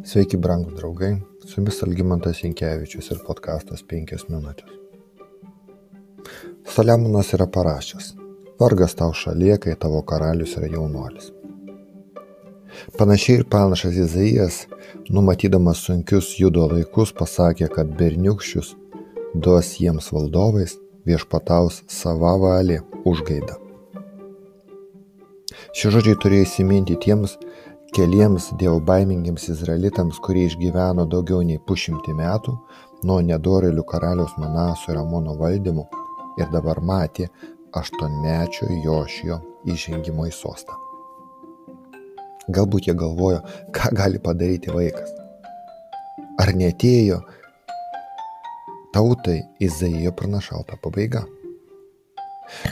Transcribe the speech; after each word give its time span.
Sveiki, 0.00 0.38
brangūs 0.40 0.78
draugai, 0.78 1.10
su 1.44 1.58
jumis 1.58 1.82
Algymantas 1.84 2.38
Inkevičius 2.48 3.10
ir 3.12 3.18
podkastas 3.26 3.82
5 3.84 4.22
minutės. 4.30 4.70
Saliamonas 6.72 7.34
yra 7.36 7.44
parašęs, 7.52 8.14
vargas 8.62 8.96
tau 8.96 9.12
šalyje, 9.12 9.58
kai 9.66 9.76
tavo 9.82 10.00
karalius 10.08 10.56
yra 10.56 10.70
jaunuolis. 10.72 11.28
Panašiai 12.96 13.42
ir 13.42 13.46
panašas 13.52 13.98
Izaijas, 14.06 14.62
numatydamas 15.12 15.84
sunkius 15.84 16.32
judo 16.40 16.64
laikus, 16.72 17.12
pasakė, 17.12 17.68
kad 17.68 17.92
berniukščius 18.00 18.72
duos 19.34 19.74
jiems 19.82 20.08
valdovais, 20.16 20.78
viešpataus 21.04 21.82
sava 21.92 22.38
valė 22.40 22.80
užgaida. 23.04 23.60
Šie 25.76 25.92
žodžiai 25.92 26.16
turėjo 26.22 26.46
įsiminti 26.48 26.96
tiems 27.04 27.36
keliems 27.96 28.50
dievbaimingiems 28.60 29.48
izraelitams, 29.52 30.18
kurie 30.24 30.46
išgyveno 30.48 31.06
daugiau 31.10 31.42
nei 31.46 31.58
pušimtį 31.58 32.14
metų 32.18 32.54
nuo 33.08 33.18
nedorelių 33.24 33.84
karaliaus 33.92 34.36
Manaso 34.38 34.92
ir 34.92 35.00
Amono 35.00 35.34
valdymų 35.40 35.86
ir 36.40 36.52
dabar 36.52 36.80
matė 36.80 37.28
aštuonmečio 37.76 38.68
Jošijo 38.84 39.40
įžengimo 39.74 40.28
į 40.28 40.34
sostą. 40.34 40.76
Galbūt 42.50 42.88
jie 42.88 42.94
galvojo, 42.98 43.42
ką 43.74 43.92
gali 43.94 44.22
padaryti 44.22 44.72
vaikas. 44.74 45.12
Ar 46.40 46.54
netėjo 46.56 47.20
tautai 48.94 49.42
Izaijo 49.62 50.14
pranašauta 50.16 50.78
pabaiga? 50.82 51.26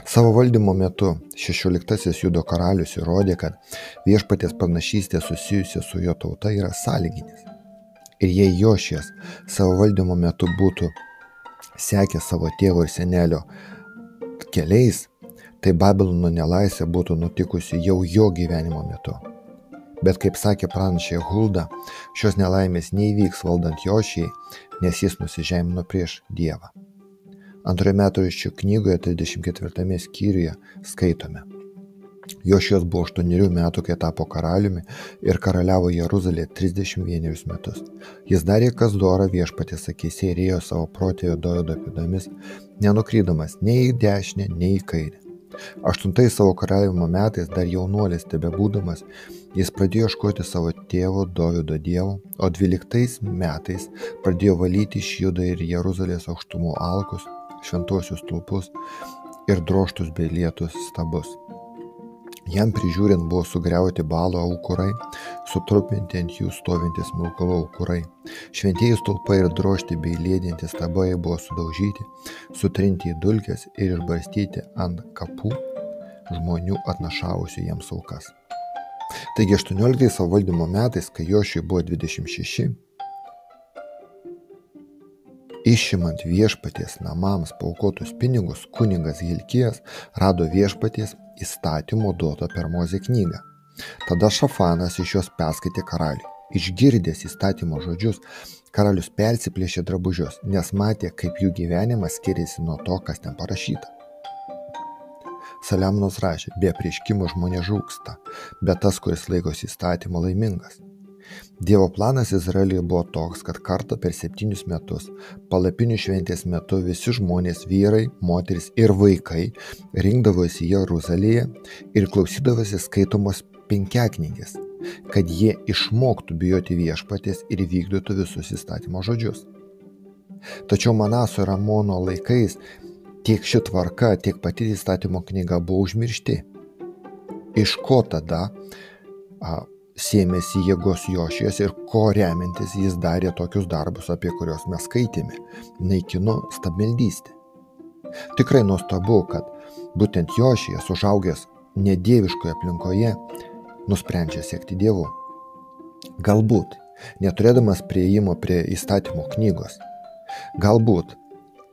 Savo 0.04 0.32
valdymo 0.36 0.74
metu 0.74 1.14
šešioliktasis 1.38 2.22
judo 2.24 2.42
karalius 2.42 2.96
įrodė, 2.98 3.36
kad 3.38 3.76
viešpatės 4.06 4.56
panašystė 4.58 5.20
susijusi 5.22 5.82
su 5.84 6.02
jo 6.02 6.14
tauta 6.14 6.52
yra 6.54 6.72
sąlyginis. 6.74 7.44
Ir 8.18 8.32
jei 8.34 8.56
Jošijas 8.58 9.12
savo 9.46 9.76
valdymo 9.78 10.16
metu 10.18 10.48
būtų 10.58 10.90
sekęs 11.78 12.30
savo 12.32 12.50
tėvo 12.60 12.82
ir 12.82 12.90
senelio 12.90 13.44
keliais, 14.54 15.06
tai 15.62 15.74
Babilono 15.74 16.30
nelaisvė 16.34 16.88
būtų 16.90 17.18
nutikusi 17.18 17.78
jau 17.84 18.00
jo 18.02 18.30
gyvenimo 18.34 18.82
metu. 18.90 19.14
Bet 20.02 20.20
kaip 20.22 20.38
sakė 20.38 20.70
pranašė 20.70 21.22
Hulda, 21.30 21.66
šios 22.18 22.38
nelaimės 22.38 22.92
neįvyks 22.94 23.42
valdant 23.46 23.86
Jošijai, 23.86 24.30
nes 24.82 25.02
jis 25.02 25.18
nusižemino 25.22 25.86
prieš 25.86 26.20
Dievą. 26.30 26.70
Antroje 27.68 27.96
metraščių 28.00 28.50
knygoje 28.62 28.98
34 29.10 29.98
skyriuje 30.00 30.54
skaitome. 30.88 31.42
Jošijos 32.48 32.84
buvo 32.84 33.04
8 33.08 33.52
metų, 33.52 33.82
kai 33.84 33.96
tapo 34.00 34.24
karaliumi 34.28 34.82
ir 35.24 35.38
karaliavo 35.44 35.90
Jeruzalėje 35.92 36.48
31 36.60 37.44
metus. 37.50 37.82
Jis 38.28 38.44
darė, 38.48 38.70
kas 38.72 38.96
dora 38.96 39.28
viešpatės 39.32 39.88
akise 39.92 40.32
ir 40.32 40.42
ėjo 40.48 40.60
savo 40.64 40.88
protėjo 40.98 41.36
dojodo 41.36 41.76
pėdomis, 41.84 42.28
nenukrydamas 42.84 43.58
nei 43.60 43.88
į 43.90 43.96
dešinę, 44.04 44.48
nei 44.56 44.78
į 44.78 44.84
kairę. 44.92 45.24
Aštuntais 45.90 46.36
savo 46.36 46.54
karaliavimo 46.54 47.08
metais, 47.10 47.48
dar 47.52 47.66
jaunuolis 47.66 48.24
tebe 48.32 48.50
būdamas, 48.52 49.04
jis 49.56 49.72
pradėjo 49.76 50.08
ieškoti 50.08 50.44
savo 50.44 50.72
tėvo 50.92 51.24
Dovido 51.40 51.76
dievo, 51.88 52.20
o 52.38 52.48
dvyliktais 52.48 53.18
metais 53.24 53.88
pradėjo 54.24 54.56
valyti 54.62 55.02
iš 55.02 55.10
Judo 55.24 55.44
ir 55.44 55.64
Jeruzalės 55.64 56.28
aukštumų 56.32 56.76
alkus, 56.84 57.26
šventuosius 57.66 58.22
stulpus 58.24 58.70
ir 59.48 59.62
droštus 59.64 60.10
bei 60.16 60.30
lietus 60.32 60.76
stabus. 60.88 61.30
Jam 62.48 62.70
prižiūrint 62.72 63.26
buvo 63.28 63.42
sugriauti 63.44 64.04
balo 64.08 64.40
aukurai, 64.40 64.88
sutrupinti 65.50 66.16
ant 66.22 66.32
jų 66.32 66.48
stovintis 66.56 67.10
smilkalų 67.10 67.58
aukurai. 67.58 67.98
Šventieji 68.56 68.96
stulpai 69.02 69.42
ir 69.42 69.50
drošti 69.58 69.98
bei 70.00 70.16
lėdinti 70.16 70.70
stabai 70.72 71.10
buvo 71.16 71.36
sudaužyti, 71.44 72.06
sutrinti 72.56 73.12
į 73.12 73.18
dulkes 73.20 73.66
ir 73.76 73.98
išbarstyti 73.98 74.64
ant 74.80 75.04
kapų 75.18 75.52
žmonių 76.32 76.80
atnašavusių 76.88 77.68
jiems 77.68 77.92
aukas. 77.92 78.32
Taigi 79.36 79.56
18 79.56 80.08
savo 80.12 80.36
valdymo 80.36 80.66
metais, 80.72 81.12
kai 81.12 81.28
Jošiui 81.28 81.64
buvo 81.68 81.84
26, 81.84 82.72
Išimant 85.68 86.22
viešpaties 86.24 86.94
namams 87.04 87.50
paukotus 87.60 88.14
pinigus, 88.20 88.62
kuningas 88.76 89.18
Hilkijas 89.20 89.82
rado 90.22 90.46
viešpaties 90.54 91.12
įstatymo 91.44 92.14
duotą 92.20 92.48
per 92.54 92.70
Mozę 92.72 93.00
knygą. 93.04 93.42
Tada 94.06 94.30
Šafanas 94.32 94.96
iš 95.02 95.14
jos 95.16 95.28
perskaitė 95.40 95.84
karaliui. 95.90 96.32
Išgirdęs 96.56 97.26
įstatymo 97.28 97.82
žodžius, 97.84 98.22
karalius 98.72 99.10
persiplėšė 99.20 99.84
drabužius, 99.90 100.40
nes 100.54 100.72
matė, 100.72 101.12
kaip 101.12 101.36
jų 101.42 101.52
gyvenimas 101.60 102.16
skiriasi 102.16 102.64
nuo 102.64 102.78
to, 102.88 102.96
kas 103.04 103.20
ten 103.20 103.36
parašyta. 103.36 103.92
Saliamonas 105.68 106.22
rašė, 106.24 106.54
be 106.62 106.72
prieškimo 106.80 107.28
žmonės 107.34 107.68
žūksta, 107.68 108.16
bet 108.62 108.86
tas, 108.86 109.02
kuris 109.04 109.28
laikosi 109.28 109.68
įstatymo 109.68 110.24
laimingas. 110.24 110.80
Dievo 111.60 111.88
planas 111.90 112.32
Izraeliui 112.32 112.82
buvo 112.86 113.02
toks, 113.14 113.42
kad 113.46 113.58
kartą 113.66 113.98
per 114.00 114.14
septynius 114.14 114.64
metus, 114.70 115.08
palapinių 115.50 115.98
šventės 115.98 116.44
metu 116.46 116.78
visi 116.84 117.14
žmonės, 117.18 117.64
vyrai, 117.70 118.06
moteris 118.22 118.70
ir 118.78 118.94
vaikai 118.94 119.48
rinkdavosi 120.06 120.70
Jeruzalėje 120.70 121.48
ir 121.98 122.08
klausydavosi 122.14 122.78
skaitomos 122.84 123.42
penkiaknygės, 123.68 124.56
kad 125.12 125.30
jie 125.30 125.56
išmoktų 125.68 126.38
bijoti 126.38 126.78
viešpatės 126.78 127.44
ir 127.50 127.64
vykdytų 127.66 128.20
visus 128.22 128.52
įstatymo 128.54 129.02
žodžius. 129.02 129.44
Tačiau 130.70 130.94
Manaso 130.94 131.42
ir 131.42 131.50
Amono 131.50 131.98
laikais 132.04 132.56
tiek 133.26 133.42
ši 133.44 133.64
tvarka, 133.66 134.14
tiek 134.22 134.38
pati 134.40 134.70
įstatymo 134.72 135.24
knyga 135.26 135.58
buvo 135.60 135.82
užmiršti. 135.84 136.38
Iš 137.58 137.74
ko 137.82 138.04
tada 138.06 138.46
a, 139.42 139.64
sėmėsi 139.98 140.62
jėgos 140.66 141.06
Jošijas 141.10 141.58
ir 141.64 141.74
ko 141.90 142.08
remiantis 142.16 142.74
jis 142.78 142.96
darė 143.02 143.32
tokius 143.36 143.66
darbus, 143.70 144.08
apie 144.14 144.30
kuriuos 144.38 144.66
mes 144.70 144.86
skaitėme- 144.86 145.38
naikino 145.90 146.38
stabmeldystę. 146.56 147.34
Tikrai 148.38 148.62
nuostabu, 148.64 149.26
kad 149.28 149.44
būtent 149.98 150.30
Jošijas 150.38 150.88
užaugęs 150.94 151.46
nedieviškoje 151.76 152.54
aplinkoje 152.54 153.14
nusprendžia 153.88 154.42
siekti 154.42 154.76
dievų. 154.76 155.06
Galbūt, 156.22 156.76
neturėdamas 157.20 157.82
prieimo 157.88 158.34
prie 158.40 158.62
įstatymo 158.74 159.28
knygos, 159.34 159.78
galbūt 160.60 161.16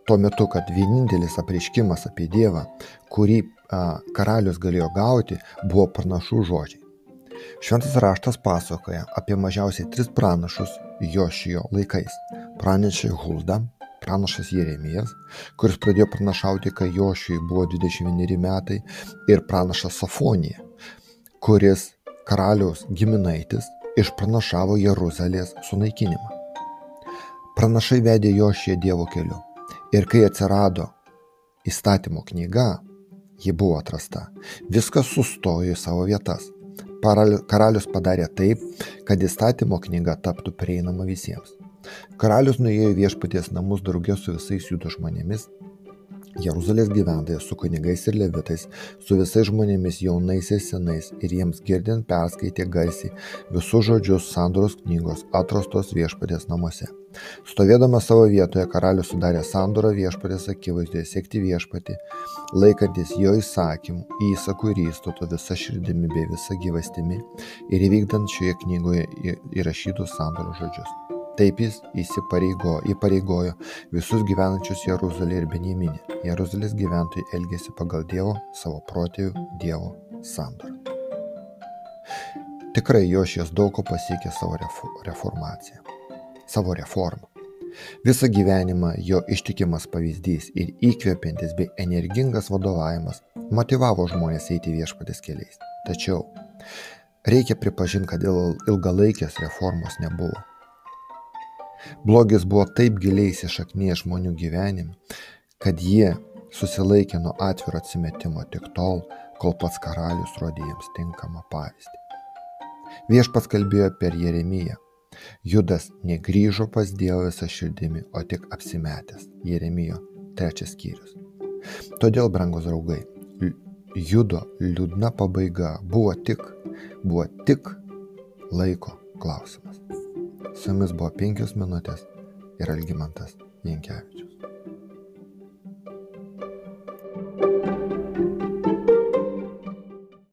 tuo 0.07 0.17
metu, 0.17 0.47
kad 0.47 0.69
vienintelis 0.69 1.37
apreiškimas 1.41 2.05
apie 2.09 2.27
Dievą, 2.29 2.65
kurį 3.13 3.41
a, 3.73 3.99
karalius 4.17 4.59
galėjo 4.61 4.91
gauti, 4.93 5.39
buvo 5.65 5.87
pranašų 5.97 6.43
žodžiai. 6.49 6.84
Šventas 7.63 7.95
raštas 8.01 8.37
pasakoja 8.43 9.05
apie 9.17 9.35
mažiausiai 9.35 9.89
tris 9.91 10.09
pranašus 10.15 10.73
Jošijo 11.13 11.65
laikais. 11.71 12.13
Pranešė 12.59 13.09
Hulda, 13.23 13.59
pranašas 14.03 14.51
Jeremijas, 14.53 15.11
kuris 15.59 15.79
pradėjo 15.81 16.07
pranašauti, 16.13 16.71
kai 16.75 16.91
Jošijui 16.93 17.41
buvo 17.49 17.65
21 17.73 18.37
metai, 18.41 18.79
ir 19.31 19.43
pranašas 19.49 19.99
Safonija, 20.03 20.61
kuris 21.43 21.89
karaliaus 22.27 22.85
giminaitis 22.89 23.67
išpranašavo 23.99 24.77
Jeruzalės 24.81 25.53
sunaikinimą. 25.69 26.31
Pranašai 27.55 28.01
vedė 28.03 28.33
Jošiją 28.35 28.79
Dievo 28.83 29.05
keliu. 29.11 29.37
Ir 29.95 30.07
kai 30.11 30.25
atsirado 30.27 30.89
įstatymo 31.65 32.25
knyga, 32.27 32.81
ji 33.39 33.53
buvo 33.55 33.77
atrasta. 33.79 34.27
Viskas 34.69 35.07
sustojo 35.07 35.71
į 35.71 35.79
savo 35.79 36.03
vietas. 36.09 36.49
Karalius 37.51 37.85
padarė 37.91 38.27
taip, 38.39 38.63
kad 39.07 39.21
įstatymo 39.21 39.79
knyga 39.83 40.17
taptų 40.25 40.55
prieinama 40.57 41.05
visiems. 41.07 41.53
Karalius 42.21 42.57
nuėjo 42.57 42.91
į 42.93 42.97
viešpaties 42.97 43.51
namus 43.53 43.83
draugė 43.85 44.17
su 44.17 44.33
visais 44.33 44.69
judo 44.71 44.89
žmonėmis, 44.89 45.45
Jeruzalės 46.43 46.89
gyventojais, 46.91 47.45
su 47.47 47.55
kunigais 47.55 48.01
ir 48.09 48.17
levitais, 48.19 48.65
su 48.99 49.15
visais 49.19 49.47
žmonėmis 49.47 50.01
jaunais 50.03 50.51
ir 50.51 50.59
senais, 50.59 51.13
ir 51.23 51.31
jiems 51.31 51.61
girdint 51.63 52.03
perskaitė 52.09 52.67
garsiai 52.71 53.13
visus 53.55 53.87
žodžius 53.87 54.27
sandoros 54.33 54.75
knygos 54.81 55.23
atrastos 55.31 55.93
viešpatės 55.95 56.49
namuose. 56.51 56.89
Stovėdamas 57.47 58.09
savo 58.09 58.25
vietoje, 58.27 58.65
karalius 58.67 59.13
sudarė 59.13 59.45
sandorą 59.47 59.93
viešpatės 59.95 60.49
akivaizdoje 60.51 61.05
siekti 61.07 61.39
viešpatį, 61.45 61.95
laikantis 62.51 63.15
jo 63.21 63.37
įsakymų, 63.39 64.19
įsakų 64.33 64.73
ir 64.73 64.85
įstotų 64.89 65.31
visą 65.31 65.59
širdimi 65.63 66.11
bei 66.11 66.27
visą 66.35 66.59
gyvastimi 66.59 67.21
ir 67.71 67.89
įvykdant 67.89 68.27
šioje 68.35 68.59
knygoje 68.65 69.07
įrašytus 69.55 70.19
sandoros 70.19 70.59
žodžius. 70.59 71.14
Taip 71.35 71.59
jis 71.59 71.81
įsipareigo, 71.99 72.77
įpareigojo 72.93 73.57
visus 73.91 74.21
gyvenančius 74.29 74.85
Jeruzalėje 74.87 75.41
ir 75.41 75.47
Benjaminė. 75.51 76.19
Jeruzalės 76.23 76.75
gyventojai 76.79 77.25
elgėsi 77.35 77.73
pagal 77.75 78.05
Dievo, 78.07 78.37
savo 78.55 78.79
protėvių 78.87 79.43
Dievo 79.59 79.91
sandorą. 80.23 80.77
Tikrai 82.75 83.03
Jošijas 83.09 83.51
daug 83.55 83.73
ko 83.75 83.83
pasiekė 83.83 84.31
savo 84.35 84.55
reformaciją, 85.03 85.83
savo 86.47 86.75
reformą. 86.79 87.27
Visą 88.07 88.31
gyvenimą 88.31 88.93
jo 89.03 89.19
ištikimas 89.27 89.89
pavyzdys 89.91 90.53
ir 90.55 90.71
įkvepiantis 90.89 91.51
bei 91.59 91.67
energingas 91.83 92.47
vadovavimas 92.51 93.19
motivavo 93.51 94.07
žmonės 94.07 94.47
eiti 94.55 94.71
viešpatės 94.79 95.19
keliais. 95.27 95.59
Tačiau 95.83 96.23
reikia 97.27 97.59
pripažinti, 97.59 98.07
kad 98.15 98.23
ilgalaikės 98.23 99.41
reformos 99.43 99.99
nebuvo. 99.99 100.45
Blogis 102.05 102.45
buvo 102.45 102.65
taip 102.77 102.99
giliai 103.01 103.33
įsišaknyję 103.33 103.97
žmonių 104.03 104.33
gyvenime, 104.39 104.95
kad 105.61 105.81
jie 105.81 106.13
susilaikė 106.55 107.19
nuo 107.23 107.35
atviro 107.41 107.81
atsimetimo 107.81 108.43
tik 108.53 108.71
tol, 108.77 109.03
kol 109.41 109.55
pats 109.61 109.79
karalius 109.83 110.35
rodė 110.41 110.63
jiems 110.63 110.91
tinkamą 110.97 111.43
pavyzdį. 111.51 112.01
Viešpas 113.11 113.49
kalbėjo 113.51 113.91
per 113.99 114.15
Jeremiją. 114.17 114.77
Judas 115.47 115.89
negrįžo 116.03 116.67
pas 116.71 116.91
Dievą 116.91 117.29
visą 117.29 117.47
širdimi, 117.51 118.03
o 118.13 118.23
tik 118.23 118.47
apsimetęs. 118.55 119.29
Jeremijo 119.47 120.01
trečias 120.35 120.75
skyrius. 120.75 121.15
Todėl, 122.01 122.29
brangus 122.29 122.67
draugai, 122.67 123.01
Judo 123.95 124.41
liūdna 124.59 125.13
pabaiga 125.15 125.77
buvo 125.81 126.11
tik, 126.27 126.43
buvo 127.03 127.23
tik 127.47 127.69
laiko 128.51 128.97
klausimas. 129.23 129.94
Su 130.65 130.71
jumis 130.71 130.93
buvo 130.97 131.11
penkios 131.13 131.51
minutės 131.61 131.99
ir 132.57 132.71
Algymantas 132.73 133.35
Jankievičius. 133.69 134.24